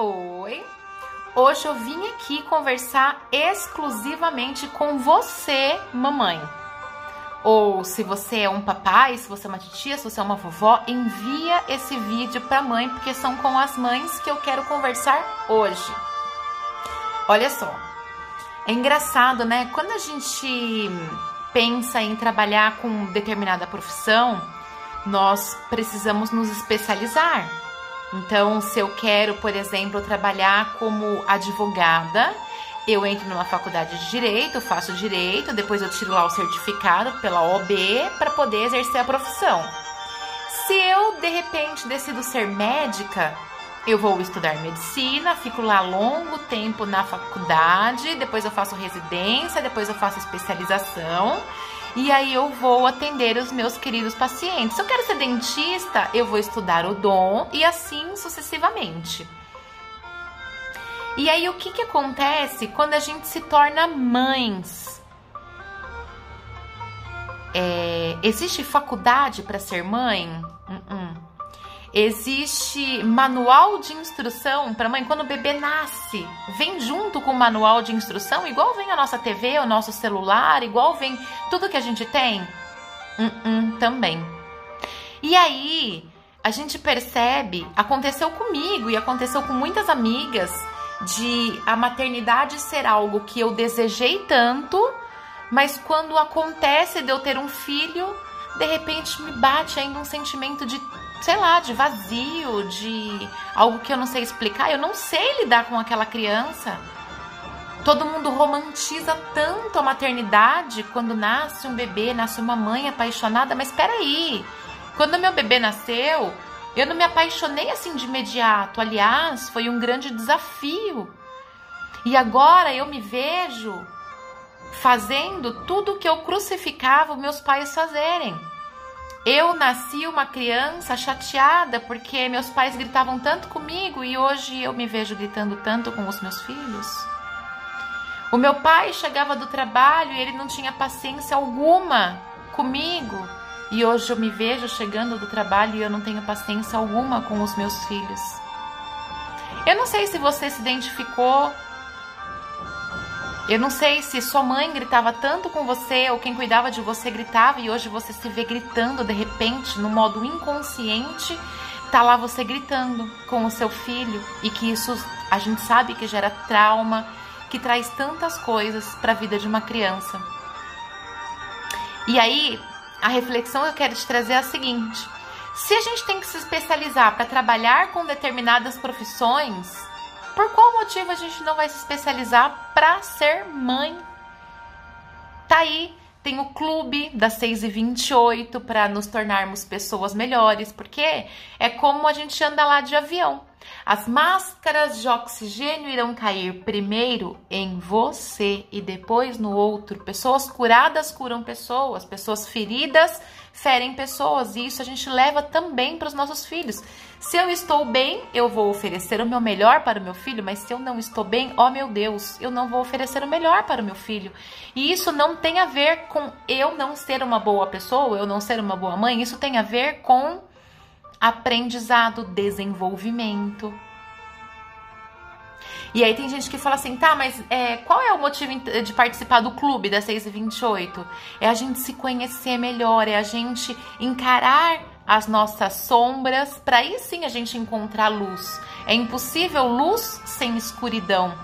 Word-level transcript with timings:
Oi! 0.00 0.64
Hoje 1.34 1.66
eu 1.66 1.74
vim 1.74 2.06
aqui 2.10 2.40
conversar 2.42 3.20
exclusivamente 3.32 4.68
com 4.68 4.96
você, 4.96 5.76
mamãe. 5.92 6.40
Ou 7.42 7.82
se 7.82 8.04
você 8.04 8.42
é 8.42 8.48
um 8.48 8.60
papai, 8.60 9.18
se 9.18 9.28
você 9.28 9.48
é 9.48 9.50
uma 9.50 9.58
titia, 9.58 9.98
se 9.98 10.08
você 10.08 10.20
é 10.20 10.22
uma 10.22 10.36
vovó, 10.36 10.80
envia 10.86 11.64
esse 11.66 11.96
vídeo 11.96 12.40
para 12.42 12.62
mãe, 12.62 12.88
porque 12.90 13.12
são 13.12 13.38
com 13.38 13.58
as 13.58 13.76
mães 13.76 14.20
que 14.20 14.30
eu 14.30 14.36
quero 14.36 14.62
conversar 14.66 15.20
hoje. 15.48 15.92
Olha 17.26 17.50
só, 17.50 17.74
é 18.68 18.72
engraçado, 18.72 19.44
né? 19.44 19.68
Quando 19.74 19.90
a 19.90 19.98
gente 19.98 20.88
pensa 21.52 22.00
em 22.00 22.14
trabalhar 22.14 22.76
com 22.76 23.06
determinada 23.06 23.66
profissão, 23.66 24.40
nós 25.04 25.58
precisamos 25.68 26.30
nos 26.30 26.48
especializar. 26.50 27.67
Então, 28.12 28.60
se 28.60 28.78
eu 28.78 28.88
quero, 28.94 29.34
por 29.34 29.54
exemplo, 29.54 30.00
trabalhar 30.00 30.74
como 30.78 31.22
advogada, 31.26 32.34
eu 32.86 33.04
entro 33.04 33.28
numa 33.28 33.44
faculdade 33.44 33.98
de 33.98 34.10
direito, 34.10 34.60
faço 34.62 34.92
direito, 34.94 35.52
depois 35.52 35.82
eu 35.82 35.90
tiro 35.90 36.12
lá 36.12 36.24
o 36.24 36.30
certificado 36.30 37.12
pela 37.20 37.42
OB 37.42 37.74
para 38.16 38.30
poder 38.30 38.64
exercer 38.64 39.00
a 39.00 39.04
profissão. 39.04 39.62
Se 40.66 40.72
eu 40.72 41.20
de 41.20 41.28
repente 41.28 41.86
decido 41.86 42.22
ser 42.22 42.46
médica, 42.46 43.36
eu 43.86 43.98
vou 43.98 44.20
estudar 44.20 44.56
medicina, 44.62 45.36
fico 45.36 45.60
lá 45.60 45.80
longo 45.82 46.38
tempo 46.38 46.86
na 46.86 47.04
faculdade, 47.04 48.14
depois 48.16 48.44
eu 48.44 48.50
faço 48.50 48.74
residência, 48.74 49.60
depois 49.60 49.88
eu 49.88 49.94
faço 49.94 50.18
especialização 50.18 51.42
e 51.98 52.12
aí 52.12 52.32
eu 52.32 52.48
vou 52.50 52.86
atender 52.86 53.36
os 53.36 53.50
meus 53.50 53.76
queridos 53.76 54.14
pacientes. 54.14 54.76
Se 54.76 54.80
eu 54.80 54.86
quero 54.86 55.04
ser 55.04 55.16
dentista, 55.16 56.08
eu 56.14 56.24
vou 56.24 56.38
estudar 56.38 56.86
o 56.86 56.94
dom 56.94 57.50
e 57.52 57.64
assim 57.64 58.14
sucessivamente. 58.14 59.26
E 61.16 61.28
aí 61.28 61.48
o 61.48 61.54
que, 61.54 61.72
que 61.72 61.82
acontece 61.82 62.68
quando 62.68 62.94
a 62.94 63.00
gente 63.00 63.26
se 63.26 63.40
torna 63.40 63.88
mães? 63.88 65.02
É, 67.52 68.16
existe 68.22 68.62
faculdade 68.62 69.42
para 69.42 69.58
ser 69.58 69.82
mãe? 69.82 70.28
Uh 70.68 70.74
-uh. 70.74 70.97
Existe 71.98 73.02
manual 73.02 73.80
de 73.80 73.92
instrução 73.92 74.72
para 74.72 74.88
mãe 74.88 75.04
quando 75.04 75.22
o 75.22 75.26
bebê 75.26 75.54
nasce. 75.54 76.24
Vem 76.56 76.78
junto 76.78 77.20
com 77.20 77.32
o 77.32 77.34
manual 77.36 77.82
de 77.82 77.92
instrução, 77.92 78.46
igual 78.46 78.72
vem 78.74 78.88
a 78.88 78.94
nossa 78.94 79.18
TV, 79.18 79.58
o 79.58 79.66
nosso 79.66 79.90
celular, 79.90 80.62
igual 80.62 80.94
vem 80.94 81.18
tudo 81.50 81.68
que 81.68 81.76
a 81.76 81.80
gente 81.80 82.04
tem. 82.04 82.40
Uh 83.18 83.24
-uh, 83.24 83.78
também. 83.80 84.24
E 85.20 85.34
aí 85.34 86.08
a 86.44 86.52
gente 86.52 86.78
percebe, 86.78 87.66
aconteceu 87.74 88.30
comigo 88.30 88.88
e 88.88 88.96
aconteceu 88.96 89.42
com 89.42 89.52
muitas 89.52 89.88
amigas, 89.88 90.52
de 91.16 91.60
a 91.66 91.74
maternidade 91.74 92.60
ser 92.60 92.86
algo 92.86 93.24
que 93.24 93.40
eu 93.40 93.54
desejei 93.54 94.20
tanto, 94.20 94.78
mas 95.50 95.76
quando 95.78 96.16
acontece 96.16 97.02
de 97.02 97.10
eu 97.10 97.18
ter 97.18 97.36
um 97.36 97.48
filho, 97.48 98.06
de 98.56 98.66
repente 98.66 99.20
me 99.20 99.32
bate 99.32 99.80
ainda 99.80 99.98
um 99.98 100.04
sentimento 100.04 100.64
de 100.64 100.80
sei 101.20 101.36
lá, 101.36 101.60
de 101.60 101.72
vazio, 101.72 102.68
de 102.68 103.28
algo 103.54 103.78
que 103.80 103.92
eu 103.92 103.96
não 103.96 104.06
sei 104.06 104.22
explicar. 104.22 104.70
Eu 104.70 104.78
não 104.78 104.94
sei 104.94 105.42
lidar 105.42 105.66
com 105.66 105.78
aquela 105.78 106.06
criança. 106.06 106.78
Todo 107.84 108.04
mundo 108.04 108.30
romantiza 108.30 109.14
tanto 109.32 109.78
a 109.78 109.82
maternidade 109.82 110.82
quando 110.92 111.14
nasce 111.14 111.66
um 111.66 111.74
bebê, 111.74 112.12
nasce 112.12 112.40
uma 112.40 112.56
mãe 112.56 112.88
apaixonada, 112.88 113.54
mas 113.54 113.72
peraí, 113.72 114.44
quando 114.96 115.18
meu 115.18 115.32
bebê 115.32 115.58
nasceu, 115.58 116.34
eu 116.76 116.86
não 116.86 116.94
me 116.94 117.04
apaixonei 117.04 117.70
assim 117.70 117.94
de 117.94 118.04
imediato. 118.04 118.80
Aliás, 118.80 119.48
foi 119.48 119.68
um 119.68 119.78
grande 119.78 120.10
desafio. 120.10 121.12
E 122.04 122.16
agora 122.16 122.74
eu 122.74 122.86
me 122.86 123.00
vejo 123.00 123.86
fazendo 124.80 125.64
tudo 125.64 125.92
o 125.92 125.98
que 125.98 126.08
eu 126.08 126.18
crucificava 126.18 127.16
meus 127.16 127.40
pais 127.40 127.74
fazerem. 127.74 128.38
Eu 129.30 129.52
nasci 129.52 130.06
uma 130.06 130.24
criança 130.24 130.96
chateada 130.96 131.78
porque 131.78 132.30
meus 132.30 132.48
pais 132.48 132.74
gritavam 132.74 133.18
tanto 133.18 133.48
comigo 133.48 134.02
e 134.02 134.16
hoje 134.16 134.62
eu 134.62 134.72
me 134.72 134.86
vejo 134.86 135.14
gritando 135.14 135.56
tanto 135.56 135.92
com 135.92 136.08
os 136.08 136.18
meus 136.22 136.40
filhos. 136.40 136.86
O 138.32 138.38
meu 138.38 138.54
pai 138.54 138.90
chegava 138.94 139.36
do 139.36 139.46
trabalho 139.46 140.12
e 140.12 140.18
ele 140.18 140.32
não 140.32 140.46
tinha 140.46 140.72
paciência 140.72 141.36
alguma 141.36 142.18
comigo. 142.52 143.28
E 143.70 143.84
hoje 143.84 144.08
eu 144.08 144.16
me 144.16 144.30
vejo 144.30 144.66
chegando 144.66 145.18
do 145.18 145.28
trabalho 145.28 145.74
e 145.74 145.82
eu 145.82 145.90
não 145.90 146.00
tenho 146.00 146.22
paciência 146.22 146.78
alguma 146.78 147.20
com 147.20 147.42
os 147.42 147.54
meus 147.58 147.84
filhos. 147.84 148.20
Eu 149.66 149.76
não 149.76 149.84
sei 149.84 150.06
se 150.06 150.16
você 150.16 150.48
se 150.48 150.62
identificou 150.62 151.52
eu 153.48 153.58
não 153.58 153.70
sei 153.70 154.02
se 154.02 154.20
sua 154.20 154.42
mãe 154.42 154.70
gritava 154.72 155.10
tanto 155.10 155.48
com 155.48 155.64
você 155.64 156.10
ou 156.10 156.18
quem 156.18 156.34
cuidava 156.34 156.70
de 156.70 156.82
você 156.82 157.10
gritava 157.10 157.60
e 157.60 157.70
hoje 157.70 157.88
você 157.88 158.12
se 158.12 158.28
vê 158.28 158.44
gritando 158.44 159.02
de 159.02 159.12
repente, 159.14 159.78
no 159.78 159.88
modo 159.88 160.22
inconsciente, 160.22 161.38
tá 161.90 162.02
lá 162.02 162.16
você 162.16 162.44
gritando 162.44 163.10
com 163.26 163.46
o 163.46 163.50
seu 163.50 163.70
filho 163.70 164.22
e 164.42 164.50
que 164.50 164.70
isso 164.70 164.94
a 165.30 165.38
gente 165.38 165.62
sabe 165.62 165.94
que 165.94 166.06
gera 166.06 166.28
trauma, 166.28 167.06
que 167.48 167.58
traz 167.58 167.88
tantas 167.90 168.36
coisas 168.38 168.94
para 168.96 169.12
a 169.12 169.14
vida 169.14 169.38
de 169.38 169.46
uma 169.46 169.62
criança. 169.62 170.20
E 172.06 172.18
aí, 172.18 172.60
a 173.00 173.08
reflexão 173.08 173.62
que 173.62 173.68
eu 173.68 173.74
quero 173.74 173.94
te 173.94 174.06
trazer 174.06 174.34
é 174.34 174.38
a 174.38 174.42
seguinte: 174.42 175.08
se 175.54 175.72
a 175.74 175.80
gente 175.80 176.04
tem 176.04 176.20
que 176.20 176.26
se 176.26 176.36
especializar 176.36 177.14
para 177.16 177.24
trabalhar 177.24 177.92
com 177.92 178.04
determinadas 178.04 178.76
profissões, 178.76 179.87
por 180.38 180.52
qual 180.52 180.72
motivo 180.74 181.10
a 181.10 181.16
gente 181.16 181.42
não 181.42 181.56
vai 181.56 181.68
se 181.68 181.78
especializar 181.78 182.70
para 182.72 183.02
ser 183.02 183.44
mãe? 183.46 183.98
Tá 185.48 185.58
aí, 185.58 185.92
tem 186.22 186.38
o 186.38 186.44
clube 186.50 187.10
das 187.12 187.32
6 187.32 187.64
e 187.64 187.68
28 187.68 188.60
para 188.60 188.88
nos 188.88 189.08
tornarmos 189.08 189.64
pessoas 189.64 190.14
melhores, 190.14 190.70
porque 190.70 191.26
é 191.58 191.68
como 191.70 192.06
a 192.06 192.12
gente 192.12 192.44
anda 192.44 192.64
lá 192.64 192.80
de 192.80 192.94
avião. 192.94 193.40
As 193.84 194.06
máscaras 194.06 195.00
de 195.00 195.08
oxigênio 195.08 195.88
irão 195.88 196.14
cair 196.14 196.62
primeiro 196.64 197.36
em 197.50 197.78
você 197.78 198.66
e 198.70 198.80
depois 198.80 199.38
no 199.38 199.52
outro. 199.52 200.04
Pessoas 200.04 200.50
curadas 200.50 201.10
curam 201.10 201.42
pessoas, 201.42 202.04
pessoas 202.04 202.48
feridas 202.48 203.20
ferem 203.58 203.92
pessoas 203.94 204.54
e 204.54 204.66
isso 204.66 204.80
a 204.80 204.84
gente 204.84 205.10
leva 205.10 205.42
também 205.42 205.98
para 205.98 206.06
os 206.06 206.14
nossos 206.14 206.46
filhos. 206.46 206.80
Se 207.18 207.36
eu 207.36 207.50
estou 207.50 207.84
bem, 207.84 208.22
eu 208.32 208.48
vou 208.48 208.70
oferecer 208.70 209.20
o 209.20 209.26
meu 209.26 209.40
melhor 209.40 209.82
para 209.82 209.98
o 209.98 210.02
meu 210.02 210.14
filho, 210.14 210.44
mas 210.44 210.60
se 210.60 210.72
eu 210.72 210.78
não 210.78 210.96
estou 210.96 211.24
bem, 211.24 211.52
ó 211.56 211.66
oh 211.66 211.70
meu 211.70 211.88
Deus, 211.88 212.40
eu 212.40 212.52
não 212.52 212.68
vou 212.68 212.80
oferecer 212.80 213.22
o 213.22 213.26
melhor 213.26 213.64
para 213.64 213.82
o 213.82 213.84
meu 213.84 213.96
filho. 213.96 214.30
E 214.76 214.92
isso 214.92 215.10
não 215.10 215.34
tem 215.34 215.58
a 215.58 215.66
ver 215.66 216.06
com 216.06 216.32
eu 216.46 216.76
não 216.76 216.94
ser 216.94 217.20
uma 217.20 217.40
boa 217.40 217.66
pessoa, 217.66 218.16
eu 218.16 218.26
não 218.26 218.40
ser 218.40 218.60
uma 218.60 218.76
boa 218.76 218.96
mãe, 218.96 219.20
isso 219.20 219.38
tem 219.38 219.58
a 219.58 219.62
ver 219.62 220.02
com 220.02 220.40
aprendizado, 221.20 222.24
desenvolvimento. 222.24 223.72
E 225.94 226.04
aí 226.04 226.14
tem 226.14 226.28
gente 226.28 226.50
que 226.50 226.58
fala 226.58 226.74
assim, 226.74 226.96
tá, 226.96 227.16
mas 227.16 227.42
é, 227.48 227.78
qual 227.78 228.00
é 228.00 228.12
o 228.12 228.18
motivo 228.18 228.52
de 228.82 228.92
participar 228.92 229.40
do 229.40 229.52
clube 229.52 229.88
da 229.88 230.00
6 230.00 230.26
e 230.26 230.30
28? 230.30 231.06
É 231.40 231.48
a 231.48 231.54
gente 231.54 231.78
se 231.78 231.94
conhecer 231.94 232.58
melhor, 232.58 233.08
é 233.08 233.16
a 233.16 233.22
gente 233.22 233.76
encarar 233.98 234.80
as 235.06 235.26
nossas 235.26 235.72
sombras, 235.72 236.58
para 236.62 236.78
aí 236.78 236.98
sim 236.98 237.24
a 237.24 237.28
gente 237.28 237.56
encontrar 237.56 238.08
luz. 238.08 238.60
É 238.86 238.94
impossível 238.94 239.66
luz 239.66 240.20
sem 240.26 240.56
escuridão. 240.58 241.34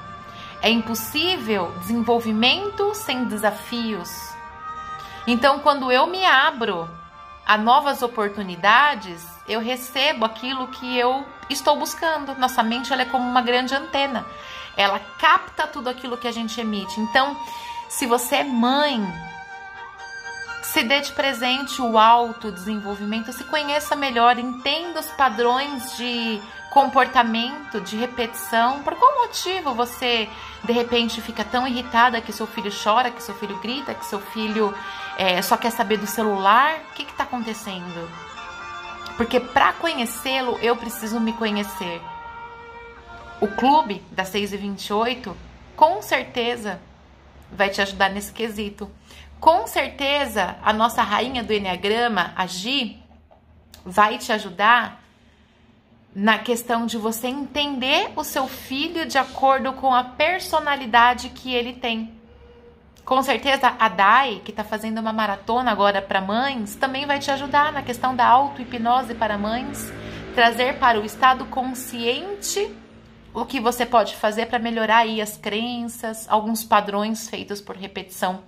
É 0.61 0.71
impossível 0.71 1.73
desenvolvimento 1.79 2.95
sem 2.95 3.25
desafios. 3.25 4.11
Então, 5.27 5.61
quando 5.61 5.91
eu 5.91 6.07
me 6.07 6.23
abro 6.25 6.89
a 7.47 7.57
novas 7.57 8.03
oportunidades, 8.03 9.34
eu 9.47 9.61
recebo 9.61 10.25
aquilo 10.25 10.69
que 10.69 10.99
eu 10.99 11.27
estou 11.51 11.77
buscando. 11.77 12.35
Nossa 12.37 12.63
mente 12.63 12.93
ela 12.93 13.03
é 13.03 13.07
como 13.07 13.29
uma 13.29 13.43
grande 13.43 13.75
antena. 13.75 14.25
Ela 14.77 14.99
capta 15.19 15.67
tudo 15.67 15.89
aquilo 15.89 16.17
que 16.17 16.27
a 16.27 16.33
gente 16.33 16.61
emite. 16.61 17.01
Então, 17.01 17.37
se 17.89 18.07
você 18.07 18.37
é 18.37 18.45
mãe, 18.45 19.01
se 20.63 20.83
dê 20.83 21.01
de 21.01 21.13
presente 21.13 21.81
o 21.81 21.99
autodesenvolvimento, 21.99 23.33
se 23.33 23.45
conheça 23.45 23.95
melhor, 23.95 24.39
entenda 24.39 25.01
os 25.01 25.07
padrões 25.07 25.97
de 25.97 26.41
comportamento, 26.73 27.81
de 27.81 27.97
repetição. 27.97 28.83
Por 28.83 28.97
qual 28.97 29.27
motivo 29.27 29.73
você 29.75 30.29
de 30.65 30.73
repente 30.73 31.21
fica 31.21 31.45
tão 31.45 31.69
irritada 31.69 32.21
que 32.21 32.33
seu 32.33 32.47
filho 32.47 32.73
chora, 32.73 33.11
que 33.11 33.23
seu 33.23 33.35
filho 33.35 33.57
grita, 33.61 33.95
que 33.95 34.05
seu 34.07 34.19
filho 34.19 34.75
é, 35.17 35.41
só 35.43 35.57
quer 35.57 35.71
saber 35.71 35.99
do 35.99 36.07
celular? 36.07 36.75
O 36.91 36.95
que 36.95 37.03
está 37.03 37.23
acontecendo? 37.23 38.11
Porque 39.17 39.39
para 39.39 39.73
conhecê-lo, 39.75 40.59
eu 40.59 40.77
preciso 40.77 41.21
me 41.21 41.33
conhecer. 41.33 42.01
O 43.41 43.49
clube 43.49 44.03
das 44.11 44.29
6 44.29 44.53
e 44.53 44.57
28 44.57 45.37
com 45.77 46.01
certeza 46.03 46.81
vai 47.51 47.69
te 47.69 47.81
ajudar 47.81 48.11
nesse 48.11 48.33
quesito. 48.33 48.91
Com 49.41 49.67
certeza, 49.67 50.57
a 50.63 50.73
nossa 50.73 51.03
rainha 51.03 51.43
do 51.43 51.53
Enneagrama, 51.53 52.33
a 52.35 52.47
Gi, 52.47 53.03
vai 53.85 54.19
te 54.19 54.33
ajudar 54.33 55.03
na 56.15 56.39
questão 56.39 56.87
de 56.87 56.97
você 56.97 57.27
entender 57.27 58.13
o 58.17 58.25
seu 58.25 58.47
filho 58.47 59.05
de 59.05 59.19
acordo 59.19 59.73
com 59.75 59.93
a 59.93 60.05
personalidade 60.05 61.29
que 61.31 61.53
ele 61.53 61.73
tem. 61.75 62.15
Com 63.05 63.23
certeza 63.23 63.75
a 63.79 63.89
Dai, 63.89 64.41
que 64.43 64.51
está 64.51 64.65
fazendo 64.65 64.99
uma 64.99 65.13
maratona 65.13 65.71
agora 65.71 66.01
para 66.01 66.23
mães, 66.23 66.75
também 66.75 67.05
vai 67.05 67.19
te 67.19 67.31
ajudar 67.31 67.71
na 67.71 67.83
questão 67.83 68.17
da 68.17 68.27
auto-hipnose 68.27 69.15
para 69.15 69.37
mães, 69.37 69.93
trazer 70.35 70.79
para 70.79 70.99
o 70.99 71.05
estado 71.05 71.45
consciente 71.47 72.75
o 73.35 73.45
que 73.45 73.61
você 73.61 73.85
pode 73.85 74.17
fazer 74.17 74.47
para 74.47 74.59
melhorar 74.59 74.99
aí 74.99 75.21
as 75.21 75.37
crenças, 75.37 76.27
alguns 76.31 76.65
padrões 76.65 77.29
feitos 77.29 77.61
por 77.61 77.77
repetição. 77.77 78.43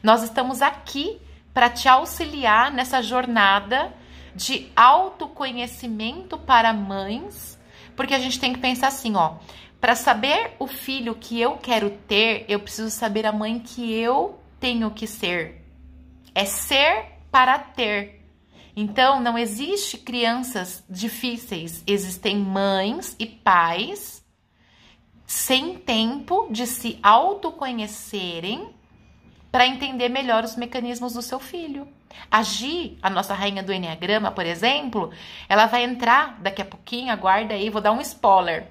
Nós 0.00 0.22
estamos 0.22 0.62
aqui 0.62 1.20
para 1.52 1.68
te 1.68 1.88
auxiliar 1.88 2.70
nessa 2.70 3.02
jornada 3.02 3.92
de 4.32 4.70
autoconhecimento 4.76 6.38
para 6.38 6.72
mães, 6.72 7.58
porque 7.96 8.14
a 8.14 8.18
gente 8.20 8.38
tem 8.38 8.52
que 8.52 8.60
pensar 8.60 8.88
assim, 8.88 9.16
ó, 9.16 9.38
para 9.80 9.94
saber 9.94 10.52
o 10.58 10.66
filho 10.66 11.14
que 11.14 11.40
eu 11.40 11.56
quero 11.56 11.90
ter, 11.90 12.44
eu 12.48 12.58
preciso 12.58 12.90
saber 12.90 13.26
a 13.26 13.32
mãe 13.32 13.58
que 13.60 13.92
eu 13.92 14.38
tenho 14.58 14.90
que 14.90 15.06
ser. 15.06 15.64
É 16.34 16.44
ser 16.44 17.06
para 17.30 17.58
ter. 17.58 18.24
Então, 18.74 19.20
não 19.20 19.36
existe 19.36 19.98
crianças 19.98 20.84
difíceis, 20.88 21.82
existem 21.86 22.36
mães 22.36 23.16
e 23.18 23.26
pais 23.26 24.24
sem 25.26 25.74
tempo 25.74 26.48
de 26.50 26.66
se 26.66 26.98
autoconhecerem 27.02 28.70
para 29.50 29.66
entender 29.66 30.08
melhor 30.08 30.44
os 30.44 30.56
mecanismos 30.56 31.14
do 31.14 31.22
seu 31.22 31.38
filho. 31.38 31.88
A 32.30 32.42
Gi, 32.42 32.98
a 33.02 33.10
nossa 33.10 33.34
rainha 33.34 33.62
do 33.62 33.72
Enneagrama, 33.72 34.30
por 34.30 34.46
exemplo, 34.46 35.10
ela 35.48 35.66
vai 35.66 35.84
entrar 35.84 36.40
daqui 36.40 36.62
a 36.62 36.64
pouquinho, 36.64 37.12
aguarda 37.12 37.54
aí, 37.54 37.70
vou 37.70 37.80
dar 37.80 37.92
um 37.92 38.00
spoiler, 38.00 38.68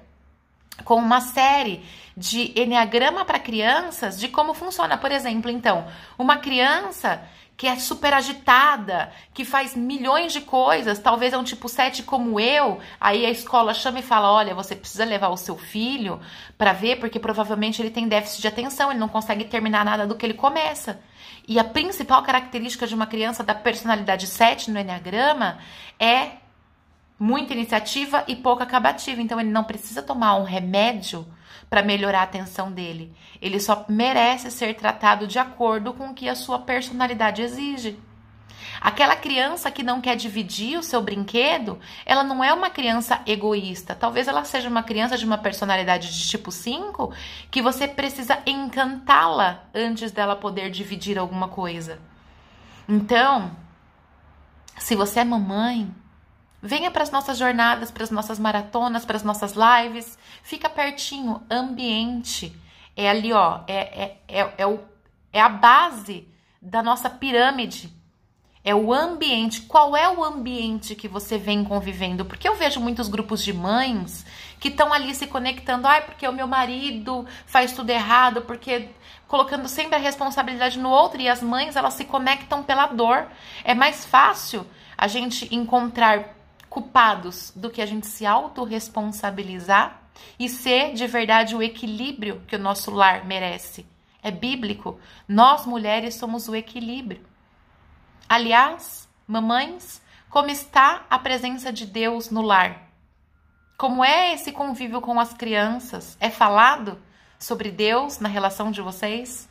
com 0.84 0.96
uma 0.96 1.20
série 1.20 1.84
de 2.16 2.52
Enneagrama 2.60 3.24
para 3.24 3.38
crianças 3.38 4.18
de 4.18 4.28
como 4.28 4.54
funciona. 4.54 4.96
Por 4.96 5.12
exemplo, 5.12 5.50
então, 5.50 5.86
uma 6.18 6.38
criança 6.38 7.22
que 7.56 7.66
é 7.66 7.76
super 7.76 8.14
agitada, 8.14 9.12
que 9.34 9.44
faz 9.44 9.74
milhões 9.74 10.32
de 10.32 10.40
coisas, 10.40 11.00
talvez 11.00 11.32
é 11.32 11.38
um 11.38 11.42
tipo 11.42 11.68
7 11.68 12.04
como 12.04 12.38
eu, 12.38 12.78
aí 13.00 13.26
a 13.26 13.30
escola 13.30 13.74
chama 13.74 13.98
e 13.98 14.02
fala: 14.02 14.32
"Olha, 14.32 14.54
você 14.54 14.76
precisa 14.76 15.04
levar 15.04 15.28
o 15.28 15.36
seu 15.36 15.58
filho 15.58 16.20
para 16.56 16.72
ver, 16.72 17.00
porque 17.00 17.18
provavelmente 17.18 17.82
ele 17.82 17.90
tem 17.90 18.06
déficit 18.06 18.42
de 18.42 18.48
atenção, 18.48 18.90
ele 18.90 19.00
não 19.00 19.08
consegue 19.08 19.44
terminar 19.44 19.84
nada 19.84 20.06
do 20.06 20.14
que 20.14 20.24
ele 20.24 20.34
começa". 20.34 21.00
E 21.48 21.58
a 21.58 21.64
principal 21.64 22.22
característica 22.22 22.86
de 22.86 22.94
uma 22.94 23.06
criança 23.06 23.42
da 23.42 23.54
personalidade 23.54 24.28
7 24.28 24.70
no 24.70 24.78
Enneagrama 24.78 25.58
é 25.98 26.32
muita 27.18 27.52
iniciativa 27.52 28.24
e 28.28 28.36
pouca 28.36 28.64
acabativa. 28.64 29.20
Então 29.20 29.40
ele 29.40 29.50
não 29.50 29.64
precisa 29.64 30.02
tomar 30.02 30.36
um 30.36 30.44
remédio 30.44 31.26
para 31.68 31.82
melhorar 31.82 32.20
a 32.20 32.24
atenção 32.24 32.72
dele. 32.72 33.12
Ele 33.40 33.60
só 33.60 33.84
merece 33.88 34.50
ser 34.50 34.74
tratado 34.74 35.26
de 35.26 35.38
acordo 35.38 35.92
com 35.92 36.08
o 36.08 36.14
que 36.14 36.28
a 36.28 36.34
sua 36.34 36.58
personalidade 36.58 37.42
exige. 37.42 37.98
Aquela 38.80 39.16
criança 39.16 39.70
que 39.70 39.82
não 39.82 40.00
quer 40.00 40.14
dividir 40.16 40.78
o 40.78 40.82
seu 40.82 41.02
brinquedo, 41.02 41.78
ela 42.06 42.22
não 42.22 42.42
é 42.44 42.52
uma 42.52 42.70
criança 42.70 43.20
egoísta. 43.26 43.94
Talvez 43.94 44.28
ela 44.28 44.44
seja 44.44 44.68
uma 44.68 44.82
criança 44.82 45.16
de 45.16 45.24
uma 45.24 45.38
personalidade 45.38 46.16
de 46.16 46.28
tipo 46.28 46.52
5 46.52 47.12
que 47.50 47.60
você 47.60 47.88
precisa 47.88 48.38
encantá-la 48.46 49.64
antes 49.74 50.12
dela 50.12 50.36
poder 50.36 50.70
dividir 50.70 51.18
alguma 51.18 51.48
coisa. 51.48 51.98
Então, 52.88 53.50
se 54.76 54.94
você 54.94 55.20
é 55.20 55.24
mamãe, 55.24 55.92
venha 56.62 56.90
para 56.90 57.02
as 57.02 57.10
nossas 57.10 57.38
jornadas, 57.38 57.90
para 57.90 58.04
as 58.04 58.10
nossas 58.10 58.38
maratonas, 58.38 59.04
para 59.04 59.16
as 59.16 59.22
nossas 59.22 59.54
lives. 59.54 60.18
Fica 60.42 60.68
pertinho, 60.68 61.42
ambiente. 61.50 62.54
É 62.96 63.08
ali, 63.08 63.32
ó, 63.32 63.60
é, 63.66 63.74
é, 63.76 64.18
é, 64.28 64.54
é, 64.58 64.66
o, 64.66 64.80
é 65.32 65.40
a 65.40 65.48
base 65.48 66.28
da 66.60 66.82
nossa 66.82 67.08
pirâmide 67.08 67.98
é 68.68 68.74
o 68.74 68.92
ambiente. 68.92 69.62
Qual 69.62 69.96
é 69.96 70.08
o 70.10 70.22
ambiente 70.22 70.94
que 70.94 71.08
você 71.08 71.38
vem 71.38 71.64
convivendo? 71.64 72.24
Porque 72.24 72.46
eu 72.46 72.54
vejo 72.54 72.80
muitos 72.80 73.08
grupos 73.08 73.42
de 73.42 73.52
mães 73.52 74.26
que 74.60 74.68
estão 74.68 74.92
ali 74.92 75.14
se 75.14 75.26
conectando. 75.26 75.86
Ai, 75.86 76.02
porque 76.02 76.28
o 76.28 76.32
meu 76.32 76.46
marido 76.46 77.24
faz 77.46 77.72
tudo 77.72 77.88
errado, 77.88 78.42
porque 78.42 78.90
colocando 79.26 79.68
sempre 79.68 79.96
a 79.96 79.98
responsabilidade 79.98 80.78
no 80.78 80.90
outro 80.90 81.18
e 81.18 81.28
as 81.28 81.42
mães 81.42 81.76
elas 81.76 81.94
se 81.94 82.04
conectam 82.04 82.62
pela 82.62 82.86
dor. 82.86 83.26
É 83.64 83.74
mais 83.74 84.04
fácil 84.04 84.66
a 84.98 85.06
gente 85.06 85.54
encontrar 85.54 86.36
culpados 86.68 87.52
do 87.54 87.70
que 87.70 87.80
a 87.80 87.86
gente 87.86 88.06
se 88.06 88.26
autorresponsabilizar 88.26 90.02
e 90.38 90.48
ser 90.48 90.94
de 90.94 91.06
verdade 91.06 91.54
o 91.54 91.62
equilíbrio 91.62 92.42
que 92.46 92.56
o 92.56 92.58
nosso 92.58 92.90
lar 92.90 93.24
merece. 93.24 93.86
É 94.22 94.30
bíblico. 94.30 94.98
Nós 95.26 95.64
mulheres 95.64 96.14
somos 96.14 96.48
o 96.48 96.54
equilíbrio. 96.54 97.24
Aliás, 98.28 99.08
mamães, 99.26 100.02
como 100.28 100.50
está 100.50 101.06
a 101.08 101.18
presença 101.18 101.72
de 101.72 101.86
Deus 101.86 102.30
no 102.30 102.42
lar? 102.42 102.88
Como 103.78 104.04
é 104.04 104.34
esse 104.34 104.52
convívio 104.52 105.00
com 105.00 105.18
as 105.18 105.32
crianças? 105.32 106.16
É 106.20 106.28
falado 106.28 107.00
sobre 107.38 107.70
Deus 107.70 108.18
na 108.18 108.28
relação 108.28 108.70
de 108.70 108.82
vocês? 108.82 109.48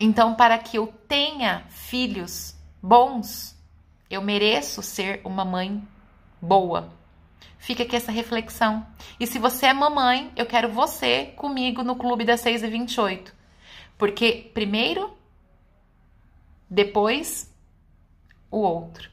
Então, 0.00 0.34
para 0.34 0.58
que 0.58 0.78
eu 0.78 0.86
tenha 1.06 1.64
filhos 1.68 2.56
bons, 2.82 3.54
eu 4.12 4.20
mereço 4.20 4.82
ser 4.82 5.22
uma 5.24 5.44
mãe 5.44 5.82
boa. 6.40 6.92
Fica 7.56 7.82
aqui 7.82 7.96
essa 7.96 8.12
reflexão. 8.12 8.86
E 9.18 9.26
se 9.26 9.38
você 9.38 9.66
é 9.66 9.72
mamãe, 9.72 10.30
eu 10.36 10.44
quero 10.44 10.68
você 10.68 11.32
comigo 11.36 11.82
no 11.82 11.96
Clube 11.96 12.24
das 12.24 12.40
6 12.40 12.62
e 12.62 12.68
28. 12.68 13.34
Porque, 13.96 14.50
primeiro, 14.52 15.16
depois 16.68 17.50
o 18.50 18.58
outro. 18.58 19.11